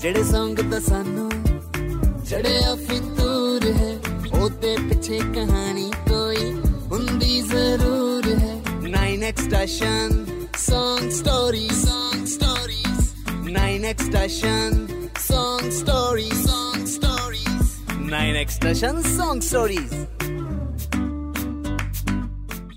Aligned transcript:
ਜਿਹੜੇ 0.00 0.22
ਸੰਗ 0.24 0.58
ਤਾਂ 0.70 0.80
ਸਾਨੂੰ 0.80 1.30
ਚੜਿਆ 2.24 2.74
ਫਿਤੂਰ 2.76 3.64
ਹੈ 3.72 3.90
ਉਹਦੇ 4.32 4.76
ਪਿੱਛੇ 4.88 5.18
ਕਹਾਣੀ 5.34 5.90
ਕੋਈ 6.08 6.52
ਹੁੰਦੀ 6.92 7.40
ਜ਼ਰੂਰ 7.40 8.28
ਹੈ 8.34 8.54
9x 8.84 9.42
station 9.46 10.14
song 10.62 11.10
stories 11.16 11.82
song 11.82 12.22
stories 12.32 13.10
9x 13.50 14.06
station 14.06 14.78
song 15.26 15.68
stories 15.80 16.40
song 16.46 16.88
stories 16.94 17.76
9x 18.06 18.56
station 18.56 19.02
song 19.10 19.44
stories 19.50 19.94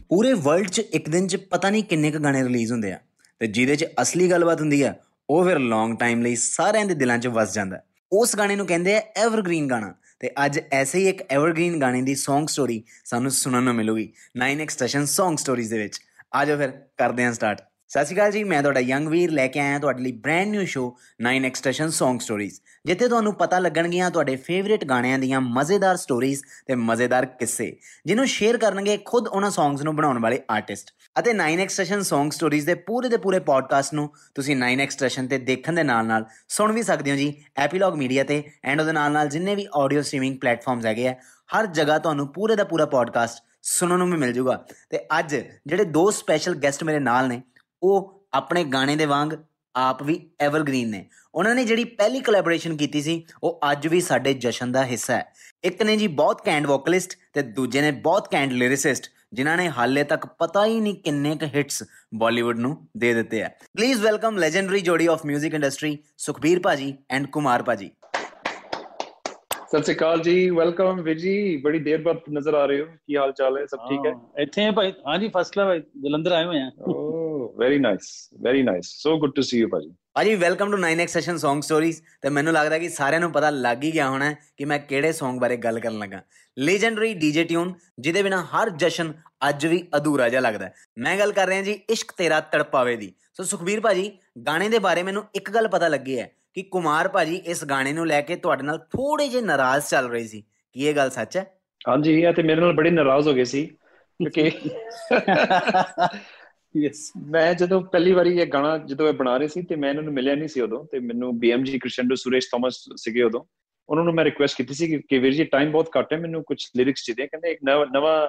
ਪੂਰੇ 0.09 0.33
ਵਰਲਡ 0.33 0.69
'ਚ 0.69 0.79
ਇੱਕ 0.93 1.09
ਦਿਨ 1.09 1.27
'ਚ 1.27 1.35
ਪਤਾ 1.51 1.69
ਨਹੀਂ 1.69 1.83
ਕਿੰਨੇ 1.83 2.11
ਕ 2.11 2.17
ਗਾਣੇ 2.17 2.43
ਰਿਲੀਜ਼ 2.43 2.71
ਹੁੰਦੇ 2.71 2.91
ਆ 2.93 2.99
ਤੇ 3.41 3.47
ਜਿਹਦੇ 3.47 3.75
'ਚ 3.75 3.85
ਅਸਲੀ 4.01 4.29
ਗੱਲਬਾਤ 4.31 4.61
ਹੁੰਦੀ 4.61 4.81
ਆ 4.81 4.93
ਉਹ 5.29 5.45
ਫਿਰ 5.45 5.59
ਲੌਂਗ 5.59 5.97
ਟਾਈਮ 5.97 6.21
ਲਈ 6.21 6.35
ਸਾਰਿਆਂ 6.35 6.85
ਦੇ 6.85 6.93
ਦਿਲਾਂ 6.93 7.17
'ਚ 7.17 7.27
ਵਸ 7.27 7.53
ਜਾਂਦਾ 7.53 7.79
ਉਸ 8.11 8.35
ਗਾਣੇ 8.35 8.55
ਨੂੰ 8.55 8.67
ਕਹਿੰਦੇ 8.67 8.97
ਆ 8.97 9.01
ਐਵਰਗ੍ਰੀਨ 9.15 9.67
ਗਾਣਾ। 9.67 9.93
ਤੇ 10.19 10.31
ਅੱਜ 10.45 10.59
ਐਸੇ 10.71 10.99
ਹੀ 10.99 11.07
ਇੱਕ 11.07 11.23
ਐਵਰਗ੍ਰੀਨ 11.29 11.79
ਗਾਣੇ 11.79 12.01
ਦੀ 12.01 12.13
Song 12.13 12.47
ਸਟੋਰੀ 12.47 12.83
ਸਾਨੂੰ 13.05 13.31
ਸੁਣਨ 13.31 13.63
ਨੂੰ 13.63 13.75
ਮਿਲੂਗੀ। 13.75 14.13
9x 14.37 14.69
ਸਟੇਸ਼ਨ 14.69 15.01
Song 15.01 15.35
ਸਟੋਰੀਜ਼ 15.35 15.69
ਦੇ 15.69 15.77
ਵਿੱਚ। 15.77 15.99
ਆਜੋ 16.33 16.57
ਫਿਰ, 16.57 16.69
ਕਰਦੇ 16.97 17.25
ਹਾਂ 17.25 17.33
ਸਟਾਰਟ 17.33 17.61
ਸਤਿ 17.93 18.05
ਸ਼੍ਰੀ 18.05 18.15
ਅਕਾਲ 18.15 18.31
ਜੀ, 18.31 18.43
ਮੈਂ 18.43 18.61
ਤੁਹਾਡਾ 18.61 18.79
ਯੰਗ 18.79 19.07
ਵੀਰ 19.07 19.31
ਲੈ 19.31 19.45
ਕੇ 19.47 19.59
ਆਇਆ 19.59 19.79
ਤੁਹਾਡੇ 19.79 20.01
ਲਈ 20.03 20.11
brand 20.21 20.49
new 20.51 20.63
show 20.65 20.85
9x 21.25 21.57
station 21.57 21.89
Song 21.97 22.19
stories 22.19 22.59
ਜਿੱਥੇ 22.85 23.07
ਤੁਹਾਨੂੰ 23.07 23.33
ਪਤਾ 23.35 23.59
ਲੱਗਣਗੀਆਂ 23.59 24.09
ਤੁਹਾਡੇ 24.11 24.35
ਫੇਵਰਿਟ 24.45 24.85
ਗਾਣਿਆਂ 24.85 25.19
ਦੀਆਂ 25.19 25.41
ਮਜ਼ੇਦਾਰ 25.41 25.97
ਸਟੋਰੀਜ਼ 25.97 26.41
ਤੇ 26.67 26.75
ਮਜ਼ੇਦਾਰ 26.75 27.25
ਕਿੱਸੇ, 27.25 27.71
ਜਿਹਨੂੰ 28.05 28.25
ਸ਼ੇਅਰ 28.27 28.57
ਕਰਨਗੇ 28.57 28.97
ਖੁਦ 29.05 29.27
ਉਹਨਾਂ 29.27 29.51
ਸੌਂਗਸ 29.51 29.83
ਨੂੰ 29.83 29.95
ਬਣਾਉਣ 29.95 30.19
ਵਾਲੇ 30.19 30.39
ਆਰਟਿਸਟ 30.51 30.89
ਅਤੇ 31.15 31.33
9x 31.33 31.69
ਸਟੇਸ਼ਨ 31.69 31.99
Song 32.09 32.31
ਸਟੋਰੀਜ਼ 32.31 32.65
ਦੇ 32.65 32.73
ਪੂਰੇ 32.89 33.09
ਦੇ 33.09 33.17
ਪੂਰੇ 33.17 33.39
ਪੋਡਕਾਸਟ 33.51 33.93
ਨੂੰ 33.93 34.09
ਤੁਸੀਂ 34.35 34.55
9x 34.63 34.97
ਸਟੇਸ਼ਨ 34.97 35.27
ਤੇ 35.27 35.37
ਦੇਖਣ 35.51 35.75
ਦੇ 35.75 35.83
ਨਾਲ 35.83 36.05
ਨਾਲ 36.07 36.25
ਸੁਣ 36.49 36.71
ਵੀ 36.71 36.83
ਸਕਦੇ 36.83 37.11
ਹੋ 37.11 37.15
ਜੀ 37.15 37.33
ਐਪੀਲੌਗ 37.59 37.95
ਮੀਡੀਆ 37.97 38.23
ਤੇ 38.23 38.43
ਐਂਡ 38.63 38.81
ਉਹਦੇ 38.81 38.91
ਨਾਲ 38.91 39.11
ਨਾਲ 39.11 39.29
ਜਿੰਨੇ 39.29 39.55
ਵੀ 39.55 39.67
ਆਡੀਓ 39.83 40.01
ਸਟ੍ਰੀਮਿੰਗ 40.01 40.39
ਪਲੇਟਫਾਰਮਸ 40.39 40.85
ਹੈਗੇ 40.85 41.07
ਆ, 41.07 41.15
ਹਰ 41.49 41.65
ਜਗ੍ਹਾ 41.73 41.99
ਤੁਹਾਨੂੰ 41.99 42.27
ਪੂਰੇ 42.33 42.55
ਦਾ 42.55 42.63
ਪੂਰਾ 42.63 42.85
ਪੋਡਕਾਸਟ 42.97 43.43
ਸੁਣਨ 43.69 43.97
ਨੂੰ 43.97 44.11
ਵੀ 44.11 44.17
ਮਿਲ 44.17 44.33
ਜਾਊਗਾ 44.33 44.63
ਤੇ 44.89 45.05
ਅੱਜ 45.19 45.35
ਜਿਹੜੇ 45.35 45.83
ਦੋ 45.83 46.09
ਸਪੈਸ਼ਲ 46.11 46.55
ਗੈਸਟ 46.55 46.83
ਮੇਰੇ 46.83 46.99
ਨਾਲ 46.99 47.27
ਨੇ 47.27 47.41
ਉਹ 47.83 48.23
ਆਪਣੇ 48.33 48.63
ਗਾਣੇ 48.63 48.95
ਦੇ 48.95 49.05
ਵਾਂਗ 49.05 49.33
ਆਪ 49.75 50.03
ਵੀ 50.03 50.19
ਐਵਰਗ੍ਰੀਨ 50.39 50.89
ਨੇ। 50.89 51.05
ਉਹਨਾਂ 51.35 51.55
ਨੇ 51.55 51.63
ਜਿਹੜੀ 51.65 51.83
ਪਹਿਲੀ 51.83 52.19
ਕੋਲੈਬੋਰੇਸ਼ਨ 52.19 52.77
ਕੀਤੀ 52.77 53.01
ਸੀ 53.01 53.23
ਉਹ 53.43 53.59
ਅੱਜ 53.71 53.87
ਵੀ 53.87 54.01
ਸਾਡੇ 54.01 54.33
ਜਸ਼ਨ 54.33 54.71
ਦਾ 54.71 54.83
ਹਿੱਸਾ 54.85 55.15
ਹੈ। 55.15 55.33
ਇੱਕ 55.63 55.81
ਨੇ 55.83 55.97
ਜੀ 55.97 56.07
ਬਹੁਤ 56.07 56.41
ਕੈਂਡ 56.45 56.67
ਵੋਕਲਿਸਟ 56.67 57.17
ਤੇ 57.33 57.41
ਦੂਜੇ 57.41 57.81
ਨੇ 57.81 57.91
ਬਹੁਤ 57.91 58.27
ਕੈਂਡ 58.31 58.51
ਲਿਰਿਸਿਸਟ 58.51 59.09
ਜਿਨ੍ਹਾਂ 59.33 59.57
ਨੇ 59.57 59.69
ਹਾਲੇ 59.69 60.03
ਤੱਕ 60.03 60.25
ਪਤਾ 60.25 60.65
ਹੀ 60.65 60.79
ਨਹੀਂ 60.79 60.95
ਕਿੰਨੇ 60.95 61.35
ਕ 61.35 61.43
ਹਿੱਟਸ 61.43 61.83
ਬਾਲੀਵੁੱਡ 62.15 62.59
ਨੂੰ 62.59 62.77
ਦੇ 62.97 63.13
ਦਿੱਤੇ 63.13 63.43
ਆ। 63.43 63.49
ਪਲੀਜ਼ 63.77 64.01
ਵੈਲਕਮ 64.01 64.37
ਲੈਜੈਂਡਰੀ 64.37 64.81
ਜੋੜੀ 64.81 65.07
ਆਫ 65.07 65.25
뮤직 65.27 65.53
ਇੰਡਸਟਰੀ 65.53 65.97
ਸੁਖਬੀਰ 66.17 66.59
ਭਾਜੀ 66.59 66.93
ਐਂਡ 67.09 67.27
ਕੁਮਾਰ 67.27 67.63
ਭਾਜੀ। 67.63 67.91
ਸਤਿ 69.67 69.81
ਸ਼੍ਰੀ 69.83 69.95
ਅਕਾਲ 69.95 70.19
ਜੀ 70.19 70.49
ਵੈਲਕਮ 70.49 71.01
ਵਿਜੀ 71.01 71.57
ਬੜੀ 71.57 71.79
ਦੇਰ 71.79 72.01
ਬਾਅਦ 72.01 72.17
ਨਜ਼ਰ 72.33 72.53
ਆ 72.53 72.65
ਰਹੇ 72.65 72.81
ਹੋ। 72.81 72.85
ਕੀ 72.85 73.15
ਹਾਲ 73.17 73.31
ਚਾਲ 73.31 73.57
ਹੈ? 73.57 73.65
ਸਭ 73.65 73.77
ਠੀਕ 73.77 74.05
ਹੈ? 74.05 74.13
ਇੱਥੇ 74.37 74.71
ਭਾਈ। 74.71 74.93
ਹਾਂਜੀ 75.07 75.31
ਫਸਟ 75.37 75.53
ਕਲਾਸ 75.53 75.81
ਜਲੰਧਰ 76.03 76.31
ਆਏ 76.31 76.45
ਹੋਏ 76.45 76.59
ਆ। 76.59 76.69
Very 77.53 77.79
nice 77.79 78.29
very 78.41 78.63
nice 78.63 78.85
so 78.85 79.17
good 79.19 79.31
to 79.31 79.41
see 79.41 79.59
you 79.59 79.67
ਭਾਜੀ। 79.67 79.89
ਭਾਜੀ 80.13 80.35
welcome 80.35 80.71
to 80.71 80.77
9x 80.77 81.07
session 81.07 81.35
Song 81.35 81.61
stories 81.61 82.01
ਤੇ 82.21 82.29
ਮੈਨੂੰ 82.29 82.53
ਲੱਗਦਾ 82.53 82.77
ਕਿ 82.77 82.89
ਸਾਰਿਆਂ 82.89 83.19
ਨੂੰ 83.19 83.31
ਪਤਾ 83.31 83.49
ਲੱਗ 83.49 83.83
ਹੀ 83.83 83.93
ਗਿਆ 83.93 84.09
ਹੋਣਾ 84.09 84.33
ਕਿ 84.57 84.65
ਮੈਂ 84.65 84.79
ਕਿਹੜੇ 84.79 85.09
Song 85.09 85.39
ਬਾਰੇ 85.39 85.57
ਗੱਲ 85.57 85.79
ਕਰਨ 85.79 85.97
ਲੱਗਾ। 85.99 86.21
ਲੈਜੈਂਡਰੀ 86.57 87.13
ਡੀਜੇ 87.13 87.43
ਟਿਊਨ 87.43 87.73
ਜਿਹਦੇ 87.99 88.23
ਬਿਨਾ 88.23 88.43
ਹਰ 88.43 88.69
ਜਸ਼ਨ 88.69 89.13
ਅੱਜ 89.49 89.67
ਵੀ 89.67 89.87
ਅਧੂਰਾ 89.97 90.29
ਜਿਹਾ 90.29 90.41
ਲੱਗਦਾ 90.41 90.69
ਮੈਂ 90.97 91.17
ਗੱਲ 91.17 91.31
ਕਰ 91.31 91.47
ਰਿਹਾ 91.47 91.61
ਜੀ 91.61 91.71
ਇਸ਼ਕ 91.89 92.11
ਤੇਰਾ 92.17 92.39
ਤੜਪਾਵੇ 92.39 92.95
ਦੀ। 92.95 93.13
ਸੋ 93.33 93.43
ਸੁਖਬੀਰ 93.43 93.81
ਭਾਜੀ 93.81 94.11
ਗਾਣੇ 94.47 94.69
ਦੇ 94.69 94.79
ਬਾਰੇ 94.79 95.03
ਮੈਨੂੰ 95.03 95.23
ਇੱਕ 95.35 95.51
ਗੱਲ 95.51 95.67
ਪਤਾ 95.67 95.87
ਲੱਗੀ 95.87 96.19
ਹੈ 96.19 96.31
ਕਿ 96.53 96.63
ਕੁਮਾਰ 96.63 97.07
ਭਾਜੀ 97.07 97.35
ਇਸ 97.35 97.65
ਗਾਣੇ 97.65 97.93
ਨੂੰ 97.93 98.07
ਲੈ 98.07 98.21
ਕੇ 98.21 98.35
ਤੁਹਾਡੇ 98.35 98.63
ਨਾਲ 98.63 98.77
ਥੋੜੇ 98.77 99.27
ਜਿਹਾ 99.27 99.41
ਨਾਰਾਜ਼ 99.41 99.85
ਚੱਲ 99.85 100.09
ਰਹੇ 100.09 100.27
ਸੀ। 100.27 100.43
ਕੀ 100.73 100.85
ਇਹ 100.85 100.95
ਗੱਲ 100.95 101.09
ਸੱਚ 101.09 101.37
ਹੈ? 101.37 101.45
ਹਾਂਜੀ 101.87 102.21
ਇਹ 102.21 102.33
ਤੇ 102.33 102.43
ਮੇਰੇ 102.43 102.61
ਨਾਲ 102.61 102.73
ਬੜੇ 102.73 102.89
ਨਾਰਾਜ਼ 102.89 103.27
ਹੋ 103.27 103.33
ਗਏ 103.33 103.43
ਸੀ। 103.43 103.65
ਕਿਉਂਕਿ 104.23 104.51
ਯੈਸ 106.77 107.11
ਮੈਂ 107.27 107.53
ਜਦੋਂ 107.53 107.81
ਪਹਿਲੀ 107.81 108.11
ਵਾਰੀ 108.11 108.37
ਇਹ 108.37 108.47
ਗਾਣਾ 108.47 108.77
ਜਦੋਂ 108.77 109.07
ਇਹ 109.07 109.13
ਬਣਾ 109.13 109.37
ਰਹੇ 109.37 109.47
ਸੀ 109.47 109.61
ਤੇ 109.61 109.75
ਮੈਂ 109.75 109.89
ਇਹਨਾਂ 109.89 110.03
ਨੂੰ 110.03 110.13
ਮਿਲਿਆ 110.13 110.35
ਨਹੀਂ 110.35 110.47
ਸੀ 110.47 110.61
ਉਦੋਂ 110.61 110.85
ਤੇ 110.85 110.99
ਮੈਨੂੰ 110.99 111.39
ਬੀਐਮਜੀ 111.39 111.79
ਕ੍ਰਿਸ਼ਨਡੋ 111.79 112.15
ਸੁਰੇਸ਼ 112.15 112.47
ਥਾਮਸ 112.47 112.85
ਸੀਗੇ 112.95 113.23
ਉਦੋਂ। 113.23 113.43
ਉਹਨਾਂ 113.89 114.03
ਨੂੰ 114.03 114.13
ਮੈਂ 114.13 114.25
ਰਿਕੁਐਸਟ 114.25 114.57
ਕੀਤੀ 114.57 114.73
ਸੀ 114.73 115.01
ਕਿ 115.01 115.19
ਵੀਰ 115.19 115.33
ਜੀ 115.33 115.43
ਟਾਈਮ 115.43 115.71
ਬਹੁਤ 115.71 115.89
ਘੱਟ 115.99 116.13
ਹੈ, 116.13 116.17
ਮੈਨੂੰ 116.17 116.43
ਕੁਝ 116.43 116.65
ਲਿਰਿਕਸ 116.77 117.03
ਚਾਹੀਦੇ 117.05 117.27
ਕਹਿੰਦੇ 117.27 117.51
ਇੱਕ 117.51 117.59
ਨਵਾਂ 117.95 118.27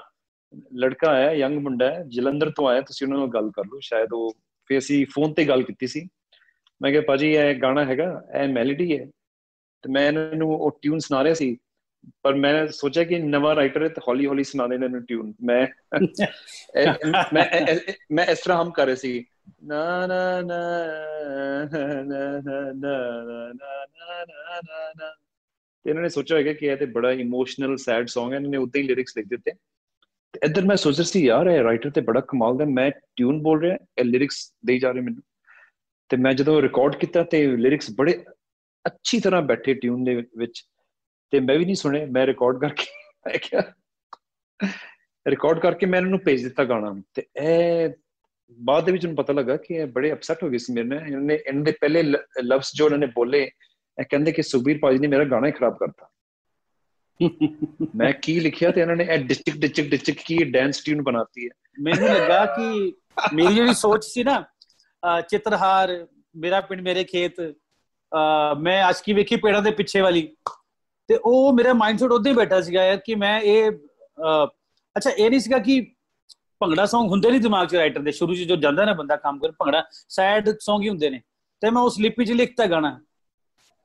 ਲੜਕਾ 0.76 1.10
ਆਇਆ 1.10 1.32
ਯੰਗ 1.32 1.58
ਮੁੰਡਾ 1.58 1.90
ਹੈ, 1.90 2.04
ਜਲੰਧਰ 2.08 2.50
ਤੋਂ 2.50 2.68
ਆਇਆ, 2.68 2.80
ਤੁਸੀਂ 2.80 3.06
ਉਹਨਾਂ 3.06 3.18
ਨਾਲ 3.18 3.28
ਗੱਲ 3.28 3.50
ਕਰ 3.50 3.62
ਲਓ। 3.64 3.78
ਸ਼ਾਇਦ 3.82 4.08
ਉਹ 4.12 4.34
ਫੇ 4.66 4.78
ਅਸੀਂ 4.78 5.06
ਫੋਨ 5.06 5.34
ਤੇ 5.34 5.44
ਗੱਲ 5.44 5.62
ਕੀਤੀ 5.62 5.86
ਸੀ। 5.86 6.08
ਮੈਂ 6.82 6.90
ਕਿਹਾ, 6.90 7.02
ਭਾਜੀ, 7.02 7.30
ਇਹ 7.30 7.54
ਗਾਣਾ 7.54 7.84
ਹੈਗਾ, 7.84 8.22
ਇਹ 8.42 8.48
ਮੈਲੋਡੀ 8.48 8.98
ਹੈ। 8.98 9.06
ਤੇ 9.82 9.92
ਮੈਂ 9.92 10.08
ਇਹਨਾਂ 10.08 10.32
ਨੂੰ 10.32 10.48
ਉਹ 10.48 10.78
ਟਿਊਨ 10.82 10.98
ਸੁਣਾ 10.98 11.24
ਰਿਹਾ 11.24 11.34
ਸੀ। 11.34 11.56
ਪਰ 12.22 12.34
ਮੈਂ 12.34 12.66
ਸੋਚਿਆ 12.66 13.04
ਕਿ 13.04 13.18
ਨਵਾਂ 13.18 13.56
ਰਾਈਟਰ 13.56 13.82
ਹੈ 13.82 13.88
ਤੇ 13.88 14.00
ਹੌਲੀ 14.08 14.26
ਹੌਲੀ 14.26 14.44
ਸੁਣਾ 14.44 14.66
ਦੇਣਾ 14.66 14.86
ਇਹਨੂੰ 14.86 15.02
ਟਿਊਨ 15.02 15.32
ਮੈਂ 15.44 15.66
ਮੈਂ 17.34 17.76
ਮੈਂ 18.12 18.26
ਇਸ 18.26 18.38
ਤਰ੍ਹਾਂ 18.38 18.62
ਹਮ 18.62 18.70
ਕਰ 18.70 18.86
ਰਹੇ 18.86 18.96
ਸੀ 18.96 19.24
ਨਾ 19.64 20.06
ਨਾ 20.06 20.42
ਨਾ 20.42 20.58
ਨਾ 21.72 22.02
ਨਾ 22.02 22.02
ਨਾ 22.02 22.40
ਨਾ 22.74 23.24
ਨਾ 24.64 24.92
ਨਾ 24.96 25.14
ਤੇ 25.84 25.90
ਇਹਨਾਂ 25.90 26.02
ਨੇ 26.02 26.08
ਸੋਚਿਆ 26.08 26.36
ਹੋਵੇਗਾ 26.36 26.52
ਕਿ 26.52 26.66
ਇਹ 26.66 26.76
ਤੇ 26.76 26.86
ਬੜਾ 26.86 27.12
ਇਮੋਸ਼ਨਲ 27.12 27.76
ਸੈਡ 27.76 28.06
Song 28.06 28.30
ਹੈ 28.30 28.36
ਇਹਨਾਂ 28.36 28.50
ਨੇ 28.50 28.56
ਉਦਾਂ 28.56 28.82
ਹੀ 28.82 28.86
ਲਿਰਿਕਸ 28.86 29.16
ਲਿਖ 29.16 29.26
ਦਿੱਤੇ 29.26 29.52
ਤੇ 30.32 30.40
ਇੱਧਰ 30.44 30.64
ਮੈਂ 30.64 30.76
ਸੋਚ 30.76 30.96
ਰਿਹਾ 30.96 31.04
ਸੀ 31.04 31.26
ਯਾਰ 31.26 31.46
ਇਹ 31.46 31.62
ਰਾਈਟਰ 31.62 31.90
ਤੇ 31.90 32.00
ਬੜਾ 32.00 32.20
ਕਮਾਲ 32.20 32.56
ਦਾ 32.56 32.64
ਮੈਂ 32.64 32.90
ਟਿਊਨ 33.16 33.42
ਬੋਲ 33.42 33.60
ਰਿਹਾ 33.60 33.76
ਇਹ 33.98 34.04
ਲਿਰਿਕਸ 34.04 34.54
ਦੇਈ 34.66 34.78
ਜਾ 34.78 34.90
ਰਹੇ 34.90 35.00
ਮੈਨੂੰ 35.00 35.22
ਤੇ 36.08 36.16
ਮੈਂ 36.16 36.34
ਜਦੋਂ 36.34 36.62
ਰਿਕਾਰਡ 36.62 36.96
ਕੀਤਾ 36.96 37.22
ਤੇ 37.22 37.56
ਲਿਰਿਕਸ 37.56 37.90
ਬੜੇ 37.90 38.24
ਅੱਛੀ 38.86 39.20
ਤਰ੍ਹਾਂ 39.20 39.42
ਬੈਠੇ 39.42 39.74
ਟਿਊਨ 39.74 40.04
ਦੇ 40.04 40.22
ਵਿੱਚ 40.36 40.64
ਤੇ 41.34 41.40
ਮੈਂ 41.40 41.56
ਵੀ 41.58 41.64
ਨਹੀਂ 41.64 41.74
ਸੁਣੇ 41.76 42.04
ਮੈਂ 42.06 42.26
ਰਿਕਾਰਡ 42.26 42.58
ਕਰਕੇ 42.60 42.84
ਮੈਂ 43.26 43.38
ਕਿਹਾ 43.42 43.62
ਰਿਕਾਰਡ 45.26 45.58
ਕਰਕੇ 45.60 45.86
ਮੈਂ 45.86 45.98
ਇਹਨਾਂ 45.98 46.10
ਨੂੰ 46.10 46.18
ਭੇਜ 46.24 46.42
ਦਿੱਤਾ 46.42 46.64
ਗਾਣਾ। 46.64 46.94
ਤੇ 47.14 47.22
ਇਹ 47.36 47.88
ਬਾਅਦ 48.58 48.84
ਦੇ 48.84 48.92
ਵਿੱਚ 48.92 49.04
ਮੈਨੂੰ 49.06 49.16
ਪਤਾ 49.16 49.32
ਲੱਗਾ 49.32 49.56
ਕਿ 49.56 49.74
ਇਹ 49.74 49.86
ਬੜੇ 49.94 50.12
ਅਪਸੈਟ 50.12 50.42
ਹੋ 50.42 50.48
ਗਏ 50.50 50.58
ਸੀ 50.58 50.72
ਮੇਰੇ 50.72 50.86
ਨਾਲ। 50.88 51.06
ਇਹਨਾਂ 51.06 51.20
ਨੇ 51.20 51.34
ਇਹਨਾਂ 51.36 51.62
ਦੇ 51.64 51.72
ਪਹਿਲੇ 51.80 52.02
ਲਫ਼ਜ਼ 52.02 52.70
ਜੋ 52.76 52.84
ਉਹਨਾਂ 52.84 52.98
ਨੇ 52.98 53.06
ਬੋਲੇ, 53.14 53.42
ਇਹ 53.98 54.04
ਕਹਿੰਦੇ 54.10 54.32
ਕਿ 54.32 54.42
ਸੁਖਬੀਰ 54.42 54.78
ਭਾਜੀ 54.82 54.98
ਨੇ 54.98 55.08
ਮੇਰਾ 55.08 55.24
ਗਾਣਾ 55.24 55.46
ਹੀ 55.46 55.52
ਖਰਾਬ 55.52 55.76
ਕਰਤਾ। 55.78 56.10
ਮੈਂ 57.96 58.12
ਕੀ 58.22 58.38
ਲਿਖਿਆ 58.40 58.70
ਤੇ 58.70 58.80
ਇਹਨਾਂ 58.80 58.96
ਨੇ 58.96 59.06
ਇਹ 59.10 59.24
ਡਿਸਟ੍ਰਿਕਟ 59.24 59.58
ਡਿਸਟ੍ਰਿਕਟ 59.60 59.90
ਡਿਸਟ੍ਰਿਕਟ 59.90 60.22
ਕੀ 60.26 60.38
ਡਾਂਸ 60.50 60.82
ਟਿਊਨ 60.84 61.02
ਬਣਾਤੀ 61.02 61.46
ਹੈ। 61.46 61.50
ਮੈਨੂੰ 61.80 62.08
ਲੱਗਾ 62.08 62.44
ਕਿ 62.46 62.92
ਮੇਰੀ 63.34 63.54
ਜਿਹੜੀ 63.54 63.74
ਸੋਚ 63.74 64.04
ਸੀ 64.04 64.24
ਨਾ 64.24 64.42
ਚਿੱਤਰਹਾਰ, 65.20 66.06
ਮੇਰਾ 66.36 66.60
ਪਿੰਡ, 66.60 66.80
ਮੇਰੇ 66.82 67.04
ਖੇਤ 67.04 67.40
ਮੈਂ 68.60 68.82
ਆਸ਼ਕੀ 68.82 69.12
ਵੇਖੀ 69.12 69.36
ਪੇੜਾਂ 69.36 69.62
ਦੇ 69.62 69.70
ਪਿੱਛੇ 69.72 70.00
ਵਾਲੀ। 70.00 70.28
ਤੇ 71.08 71.18
ਉਹ 71.24 71.52
ਮੇਰਾ 71.52 71.72
ਮਾਈਂਡਸੈਟ 71.72 72.10
ਉਦੋਂ 72.10 72.32
ਹੀ 72.32 72.36
ਬੈਠਾ 72.36 72.60
ਸੀਗਾ 72.60 72.84
ਯਾਰ 72.84 72.96
ਕਿ 72.96 73.14
ਮੈਂ 73.14 73.40
ਇਹ 73.40 73.70
ਅੱਛਾ 74.96 75.10
ਇਹ 75.10 75.30
ਨਹੀਂ 75.30 75.40
ਸੀਗਾ 75.40 75.58
ਕਿ 75.58 75.92
ਭੰਗੜਾ 76.60 76.82
Song 76.82 77.08
ਹੁੰਦੇ 77.08 77.30
ਨਹੀਂ 77.30 77.40
ਦਿਮਾਗ 77.40 77.68
'ਚ 77.68 77.74
ਰਾਈਟਰ 77.74 78.00
ਦੇ 78.00 78.12
ਸ਼ੁਰੂ 78.12 78.34
'ਚ 78.34 78.38
ਜੋ 78.38 78.56
ਜਾਂਦਾ 78.56 78.84
ਨਾ 78.84 78.92
ਬੰਦਾ 78.92 79.16
ਕੰਮ 79.16 79.38
ਕਰ 79.38 79.50
ਭੰਗੜਾ 79.50 79.84
ਸੈਡ 80.08 80.48
Song 80.48 80.82
ਹੀ 80.82 80.88
ਹੁੰਦੇ 80.88 81.10
ਨੇ। 81.10 81.20
ਤੇ 81.60 81.70
ਮੈਂ 81.70 81.82
ਉਸ 81.82 81.98
ਲਿਪੀ 82.00 82.24
'ਚ 82.24 82.32
ਲਿਖਤਾ 82.32 82.66
ਗਾਣਾ। 82.66 83.00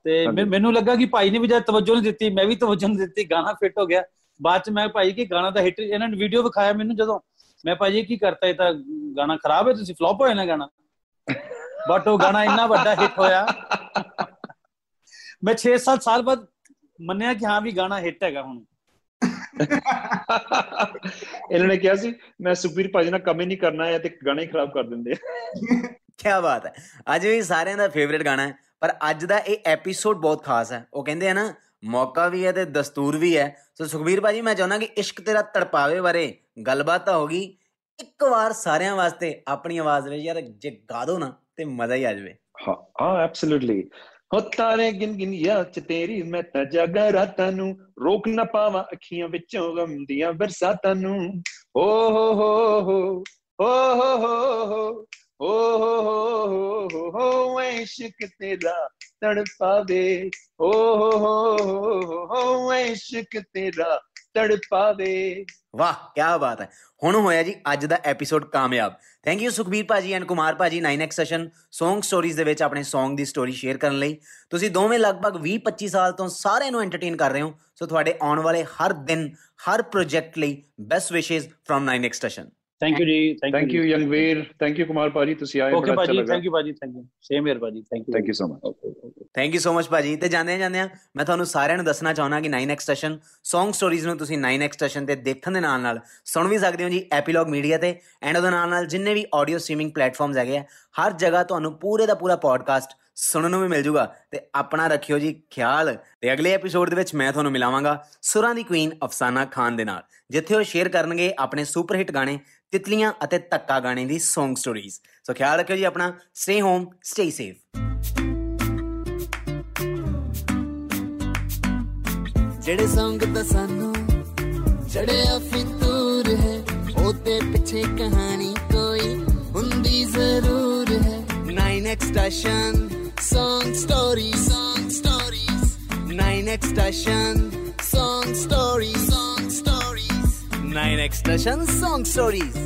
ਤੇ 0.04 0.26
ਮੈਨੂੰ 0.26 0.72
ਲੱਗਾ 0.74 0.96
ਕਿ 0.96 1.06
ਭਾਈ 1.06 1.30
ਨੇ 1.30 1.38
ਵੀ 1.38 1.48
ਜਦ 1.48 1.62
ਤਵੱਜੋ 1.62 1.94
ਨਹੀਂ 1.94 2.02
ਦਿੱਤੀ 2.02 2.30
ਮੈਂ 2.30 2.44
ਵੀ 2.44 2.56
ਤਵੱਜੋ 2.56 2.88
ਨਹੀਂ 2.88 2.98
ਦਿੱਤੀ 2.98 3.30
ਗਾਣਾ 3.30 3.52
ਫਿੱਟ 3.52 3.78
ਹੋ 3.78 3.86
ਗਿਆ। 3.86 4.02
ਬਾਅਦ 4.42 4.62
'ਚ 4.62 4.70
ਮੈਂ 4.70 4.88
ਭਾਈ 4.88 5.12
ਕਿ 5.12 5.24
ਗਾਣਾ 5.24 5.50
ਦਾ 5.50 5.60
ਹਿੱਟ 5.60 5.80
ਇਹਨਾਂ 5.80 6.08
ਨੇ 6.08 6.16
ਵੀਡੀਓ 6.16 6.42
ਵਿਖਾਇਆ 6.42 6.72
ਮੈਨੂੰ 6.72 6.96
ਜਦੋਂ। 6.96 7.20
ਮੈਂ 7.66 7.74
ਭਾਜੀ 7.76 8.02
ਕੀ 8.04 8.16
ਕਰਤਾ 8.16 8.46
ਇਹ 8.46 8.54
ਤਾਂ 8.54 8.72
ਗਾਣਾ 9.16 9.36
ਖਰਾਬ 9.36 9.68
ਹੈ 9.68 9.72
ਤੁਸੀਂ 9.72 9.94
ਫਲॉप 9.94 10.20
ਹੋਇਆ 10.20 10.34
ਨਾ 10.34 10.46
ਗਾਣਾ। 10.46 10.68
ਬਟ 11.90 12.08
ਉਹ 12.08 12.18
ਗਾਣਾ 12.18 12.44
ਇੰਨਾ 12.44 12.66
ਵੱਡਾ 12.66 12.94
ਹਿੱਟ 12.94 13.18
ਹੋਇਆ। 13.18 13.46
ਮੈਂ 15.44 15.54
6-7 15.54 16.02
ਸਾਲ 16.02 16.22
ਬਾਅਦ 16.22 16.46
ਮੰਨਿਆ 17.00 17.34
ਕਿ 17.34 17.46
ਹਾਂ 17.46 17.60
ਵੀ 17.60 17.72
ਗਾਣਾ 17.76 17.98
ਹਿੱਟ 18.00 18.22
ਹੈਗਾ 18.24 18.42
ਹੁਣ। 18.42 18.60
ਇਹਨਾਂ 21.50 21.66
ਨੇ 21.68 21.76
ਕਿਹਾ 21.76 21.94
ਸੀ 21.94 22.14
ਮੈਂ 22.40 22.54
ਸੁਪੀਰ 22.54 22.90
ਭਾਜੀ 22.92 23.10
ਨਾਲ 23.10 23.20
ਕੰਮ 23.20 23.40
ਹੀ 23.40 23.46
ਨਹੀਂ 23.46 23.58
ਕਰਨਾ 23.58 23.86
ਹੈ 23.86 23.98
ਤੇ 23.98 24.08
ਗਾਣਾ 24.26 24.42
ਹੀ 24.42 24.46
ਖਰਾਬ 24.46 24.70
ਕਰ 24.74 24.82
ਦਿੰਦੇ 24.82 25.14
ਕੀ 26.18 26.40
ਬਾਤ 26.42 26.66
ਹੈ। 26.66 26.72
ਅੱਜ 27.14 27.26
ਵੀ 27.26 27.42
ਸਾਰਿਆਂ 27.42 27.76
ਦਾ 27.76 27.88
ਫੇਵਰਿਟ 27.88 28.22
ਗਾਣਾ 28.22 28.46
ਹੈ 28.48 28.54
ਪਰ 28.80 28.92
ਅੱਜ 29.10 29.24
ਦਾ 29.24 29.38
ਇਹ 29.38 29.56
ਐਪੀਸੋਡ 29.66 30.16
ਬਹੁਤ 30.16 30.44
ਖਾਸ 30.44 30.72
ਹੈ। 30.72 30.84
ਉਹ 30.94 31.04
ਕਹਿੰਦੇ 31.04 31.28
ਆ 31.28 31.32
ਨਾ 31.32 31.52
ਮੌਕਾ 31.84 32.28
ਵੀ 32.28 32.44
ਹੈ 32.46 32.52
ਤੇ 32.52 32.64
ਦਸਤੂਰ 32.64 33.16
ਵੀ 33.16 33.36
ਹੈ। 33.36 33.54
ਸੋ 33.74 33.84
ਸੁਖਬੀਰ 33.86 34.20
ਭਾਜੀ 34.20 34.40
ਮੈਂ 34.40 34.54
ਚਾਹੁੰਦਾ 34.54 34.78
ਕਿ 34.78 34.88
ਇਸ਼ਕ 34.96 35.20
ਤੇਰਾ 35.20 35.42
ਤੜਪਾਵੇ 35.54 36.00
ਬਾਰੇ 36.00 36.32
ਗੱਲਬਾਤ 36.66 37.04
ਤਾਂ 37.06 37.16
ਹੋਗੀ 37.16 37.42
ਇੱਕ 37.98 38.24
ਵਾਰ 38.24 38.52
ਸਾਰਿਆਂ 38.52 38.96
ਵਾਸਤੇ 38.96 39.42
ਆਪਣੀ 39.48 39.78
ਆਵਾਜ਼ 39.78 40.08
ਵਿੱਚ 40.08 40.22
ਯਾਰ 40.22 40.40
ਜੇ 40.40 40.70
ਗਾ 40.90 41.04
ਦੋ 41.04 41.18
ਨਾ 41.18 41.32
ਤੇ 41.56 41.64
ਮਜ਼ਾ 41.64 41.94
ਹੀ 41.94 42.04
ਆ 42.04 42.12
ਜਾਵੇ। 42.12 42.34
ਹਾਂ 42.68 42.74
ਹਾਂ 43.02 43.16
ਐਬਸੋਲੂਟਲੀ 43.24 43.82
ਹੋ 44.34 44.40
ਤਾਰੇ 44.40 44.92
ਗਿਣ 44.92 45.12
ਗਿਣ 45.12 45.34
ਯਾ 45.34 45.64
ਚ 45.64 45.80
ਤੇਰੀ 45.80 46.22
ਮੈਂ 46.22 46.42
ਤਾਂ 46.42 46.64
ਜਾਗਾ 46.64 47.12
ਰਾਤਾਂ 47.12 47.52
ਨੂੰ। 47.52 47.78
ਰੋਕ 48.04 48.28
ਨਾ 48.28 48.44
ਪਾਵਾਂ 48.44 48.84
ਅੱਖੀਆਂ 48.92 49.28
ਵਿੱਚੋਂ 49.28 49.76
ਗਮ 49.76 50.04
ਦੀਆਂ 50.04 50.32
ਬਰਸਾਤਾਂ 50.32 50.94
ਨੂੰ। 50.94 51.42
ਓ 51.76 52.10
ਹੋ 52.10 52.34
ਹੋ 52.34 52.80
ਹੋ, 52.80 53.24
ਓ 53.60 53.94
ਹੋ 53.94 54.16
ਹੋ 54.16 54.64
ਹੋ, 54.66 55.06
ਓ 55.40 55.78
ਹੋ 55.78 56.08
ਹੋ 56.48 56.88
ਹੋ 56.94 57.10
ਹੋ 57.10 57.60
ਇਸ਼ਕ 57.60 58.26
ਤੇਰਾ 58.38 58.88
ਤੜਪਾਵੇ 59.20 60.30
ਓ 60.60 60.72
ਹੋ 60.72 61.18
ਹੋ 61.18 61.56
ਹੋ 61.58 62.26
ਹੋ 62.26 62.74
ਇਸ਼ਕ 62.74 63.42
ਤੇਰਾ 63.52 64.00
ਤੜਪਾਵੇ 64.34 65.44
ਵਾਹ 65.76 65.92
ਕੀ 66.14 66.38
ਬਾਤ 66.40 66.60
ਹੈ। 66.60 66.68
ਹੁਣ 67.04 67.14
ਹੋਇਆ 67.14 67.42
ਜੀ 67.42 67.54
ਅੱਜ 67.72 67.86
ਦਾ 67.86 67.98
ਐਪੀਸੋਡ 68.04 68.44
ਕਾਮਯਾਬ। 68.44 68.92
ਥੈਂਕ 69.24 69.42
ਯੂ 69.42 69.50
ਸੁਖਬੀਰ 69.50 69.84
ਭਾਜੀ 69.88 70.12
ਐਂਡ 70.12 70.24
ਕੁਮਾਰ 70.24 70.54
ਭਾਜੀ 70.54 70.80
9x 70.80 71.08
ਸੈਸ਼ਨ 71.10 71.48
Song 71.78 71.98
Stories 71.98 72.36
ਦੇ 72.36 72.44
ਵਿੱਚ 72.44 72.62
ਆਪਣੇ 72.62 72.80
Song 72.80 73.16
ਦੀ 73.16 73.24
ਸਟੋਰੀ 73.24 73.52
ਸ਼ੇਅਰ 73.52 73.76
ਕਰਨ 73.76 73.98
ਲਈ। 73.98 74.16
ਤੁਸੀਂ 74.50 74.70
ਦੋਵੇਂ 74.70 74.98
ਲਗਭਗ 74.98 75.40
20-25 75.42 75.88
ਸਾਲ 75.88 76.12
ਤੋਂ 76.12 76.28
ਸਾਰਿਆਂ 76.28 76.72
ਨੂੰ 76.72 76.82
ਐਂਟਰਟੇਨ 76.82 77.16
ਕਰ 77.16 77.30
ਰਹੇ 77.30 77.42
ਹੋ 77.42 77.54
ਸੋ 77.74 77.86
ਤੁਹਾਡੇ 77.86 78.14
ਆਉਣ 78.22 78.40
ਵਾਲੇ 78.40 78.64
ਹਰ 78.64 78.92
ਦਿਨ 78.92 79.34
ਹਰ 79.68 79.82
ਪ੍ਰੋਜੈਕਟ 79.82 80.38
ਲਈ 80.38 80.62
ਬੈਸਟ 80.80 81.12
ਵਿਸ਼ੇਸ 81.12 81.48
firm 81.68 81.90
9x 81.90 82.10
session 82.12 82.48
thank 82.80 83.00
you 83.00 83.06
ਜੀ 83.06 83.34
thank 83.34 83.74
you 83.74 83.84
Yangveer 83.84 84.44
thank 84.60 84.78
you 84.78 84.86
Kumar 84.86 85.10
ਭਾਜੀ 85.10 85.34
ਤੁਸੀਂ 85.34 85.60
ਆਏ 85.60 85.72
ਓਕੇ 85.72 85.90
ਬੜਾ 85.90 86.02
ਅੱਛਾ 86.02 86.12
ਭਾਜੀ 86.12 86.18
ਲੱਗਾ। 86.18 86.34
ਥੈਂਕ 86.34 86.44
ਯੂ 86.44 86.52
ਭਾਜੀ 86.52 86.72
ਥੈਂਕ 86.72 86.96
ਯੂ 86.96 87.06
ਸੇਮ 87.22 87.46
ਹੀਅਰ 87.46 87.58
ਭਾਜੀ 87.58 87.82
thank 87.82 88.08
you 88.08 88.12
thank 88.12 88.26
you 88.26 88.32
so 88.32 88.46
much 88.46 88.60
thank 89.34 89.54
you 89.54 89.60
so 89.60 89.72
much 89.72 89.88
ਭਾਜੀ। 89.88 90.16
ਤੇ 90.16 90.28
ਜਾਂਦੇ 90.28 90.58
ਜਾਂਦੇ 90.58 90.80
ਆ 90.80 90.88
ਮੈਂ 91.16 91.24
ਤੁਹਾਨੂੰ 91.24 91.46
ਸਾਰਿਆਂ 91.46 91.76
ਨੂੰ 91.76 91.84
ਦੱਸਣਾ 91.86 92.12
ਚਾਹੁੰਦਾ 92.12 92.40
ਕਿ 92.40 92.48
9x 92.48 92.76
ਸੈਸ਼ਨ 92.80 93.18
Song 93.50 93.70
Stories 93.70 94.06
ਨੂੰ 94.06 94.16
ਤੁਸੀਂ 94.16 94.38
9x 94.38 94.70
ਸੈਸ਼ਨ 94.80 95.06
ਤੇ 95.06 95.16
ਦੇਖਣ 95.16 95.52
ਦੇ 95.52 95.60
ਨਾਲ 95.60 95.80
ਨਾਲ 95.80 96.00
ਸੁਣ 96.24 96.48
ਵੀ 96.48 96.58
ਸਕਦੇ 96.58 96.84
ਹੋ 96.84 96.88
ਜੀ 96.88 97.08
ਐਪੀਲੌਗ 97.12 97.48
ਮੀਡੀਆ 97.48 97.78
ਤੇ। 97.78 98.00
ਐਂਡ 98.22 98.36
ਉਹਦੇ 98.36 98.50
ਨਾਲ 98.50 98.68
ਨਾਲ 98.68 98.86
ਜਿੰਨੇ 98.86 99.14
ਵੀ 99.14 99.26
ਆਡੀਓ 99.34 99.58
ਸਟ੍ਰੀਮਿੰਗ 99.58 99.92
ਪਲੇਟਫਾਰਮਸ 99.92 100.36
ਹੈਗੇ 100.36 100.58
ਆ, 100.58 100.64
ਹਰ 101.00 101.12
ਜਗ੍ਹਾ 101.12 101.42
ਤੁਹਾਨੂੰ 101.42 101.78
ਪੂਰੇ 101.78 102.06
ਦਾ 102.06 102.14
ਪੂਰਾ 102.14 102.36
ਪੋਡਕਾਸਟ 102.36 102.90
ਸੁਣਨ 103.14 103.50
ਨੂੰ 103.50 103.62
ਵੀ 103.62 103.68
ਮਿਲ 103.68 103.82
ਜੂਗਾ। 103.82 104.14
ਤੇ 104.30 104.40
ਆਪਣਾ 104.54 104.86
ਰੱਖਿਓ 104.86 105.18
ਜੀ 105.18 105.42
ਖਿਆਲ। 105.50 105.96
ਤੇ 106.20 106.32
ਅਗਲੇ 106.32 106.52
ਐਪੀਸੋਡ 106.52 106.90
ਦੇ 106.90 106.96
ਵਿੱਚ 106.96 107.14
ਮੈਂ 107.14 107.32
ਤੁਹਾਨੂੰ 107.32 107.52
ਮਿਲਾਵਾਂਗਾ 107.52 108.06
ਸੁਰਾਂ 108.22 108.54
ਦੀ 108.54 108.62
ਕੁਈਨ 108.62 108.90
ਅਫਸਾਨਾ 109.04 109.44
ਖਾਨ 109.44 109.76
ਦੇ 109.76 109.84
ਨਾਲ, 109.84 110.02
ਜਿੱਥੇ 110.30 110.54
ਉਹ 110.54 110.62
ਸ਼ੇਅਰ 110.62 110.88
ਕਰਨਗੇ 110.88 111.34
ਆਪਣੇ 111.38 111.64
ਸੁਪਰ 111.64 111.96
ਹਿੱਟ 111.96 112.12
ਗਾਣੇ, 112.12 112.38
ਤਿਤਲੀਆਂ 112.70 113.12
ਅਤੇ 113.24 113.38
ਤੱਕਾ 113.38 113.80
ਗਾਣੇ 113.80 114.04
ਦੀ 114.04 114.16
Song 114.16 114.50
Stories 114.50 115.00
ਸੋ 115.24 115.34
ਖਿਆਲ 115.34 115.58
ਰੱਖਿਓ 115.58 115.76
ਜੀ 115.76 115.84
ਆਪਣਾ। 115.84 116.12
ਸਟੇ 116.34 116.60
ਹੋਮ 116.60 116.86
ਸਟੇ 117.02 117.30
ਸੇਫ 117.30 117.80
ਜਿਹੜੇ 122.70 122.86
ਸੰਗ 122.86 123.22
ਤਾਂ 123.34 123.42
ਸਾਨੂੰ 123.44 123.92
ਚੜਿਆ 124.92 125.38
ਫਿਤੂਰ 125.38 126.28
ਹੈ 126.40 126.52
ਉਹਦੇ 127.04 127.38
ਪਿੱਛੇ 127.52 127.82
ਕਹਾਣੀ 127.98 128.54
ਕੋਈ 128.72 129.14
ਹੁੰਦੀ 129.54 130.04
ਜ਼ਰੂਰ 130.04 130.92
ਹੈ 131.04 131.18
9x 131.48 132.06
station 132.08 132.78
Song 133.30 133.66
Stories 133.80 134.44
Song 134.44 134.86
Stories 134.98 135.66
9x 136.12 136.68
station 136.70 137.50
Song 137.88 138.30
Stories 138.44 139.02
Song 139.08 139.50
Stories 139.58 140.38
9x 140.76 141.22
Station 141.22 141.66
Song 141.74 142.06
Stories 142.12 142.60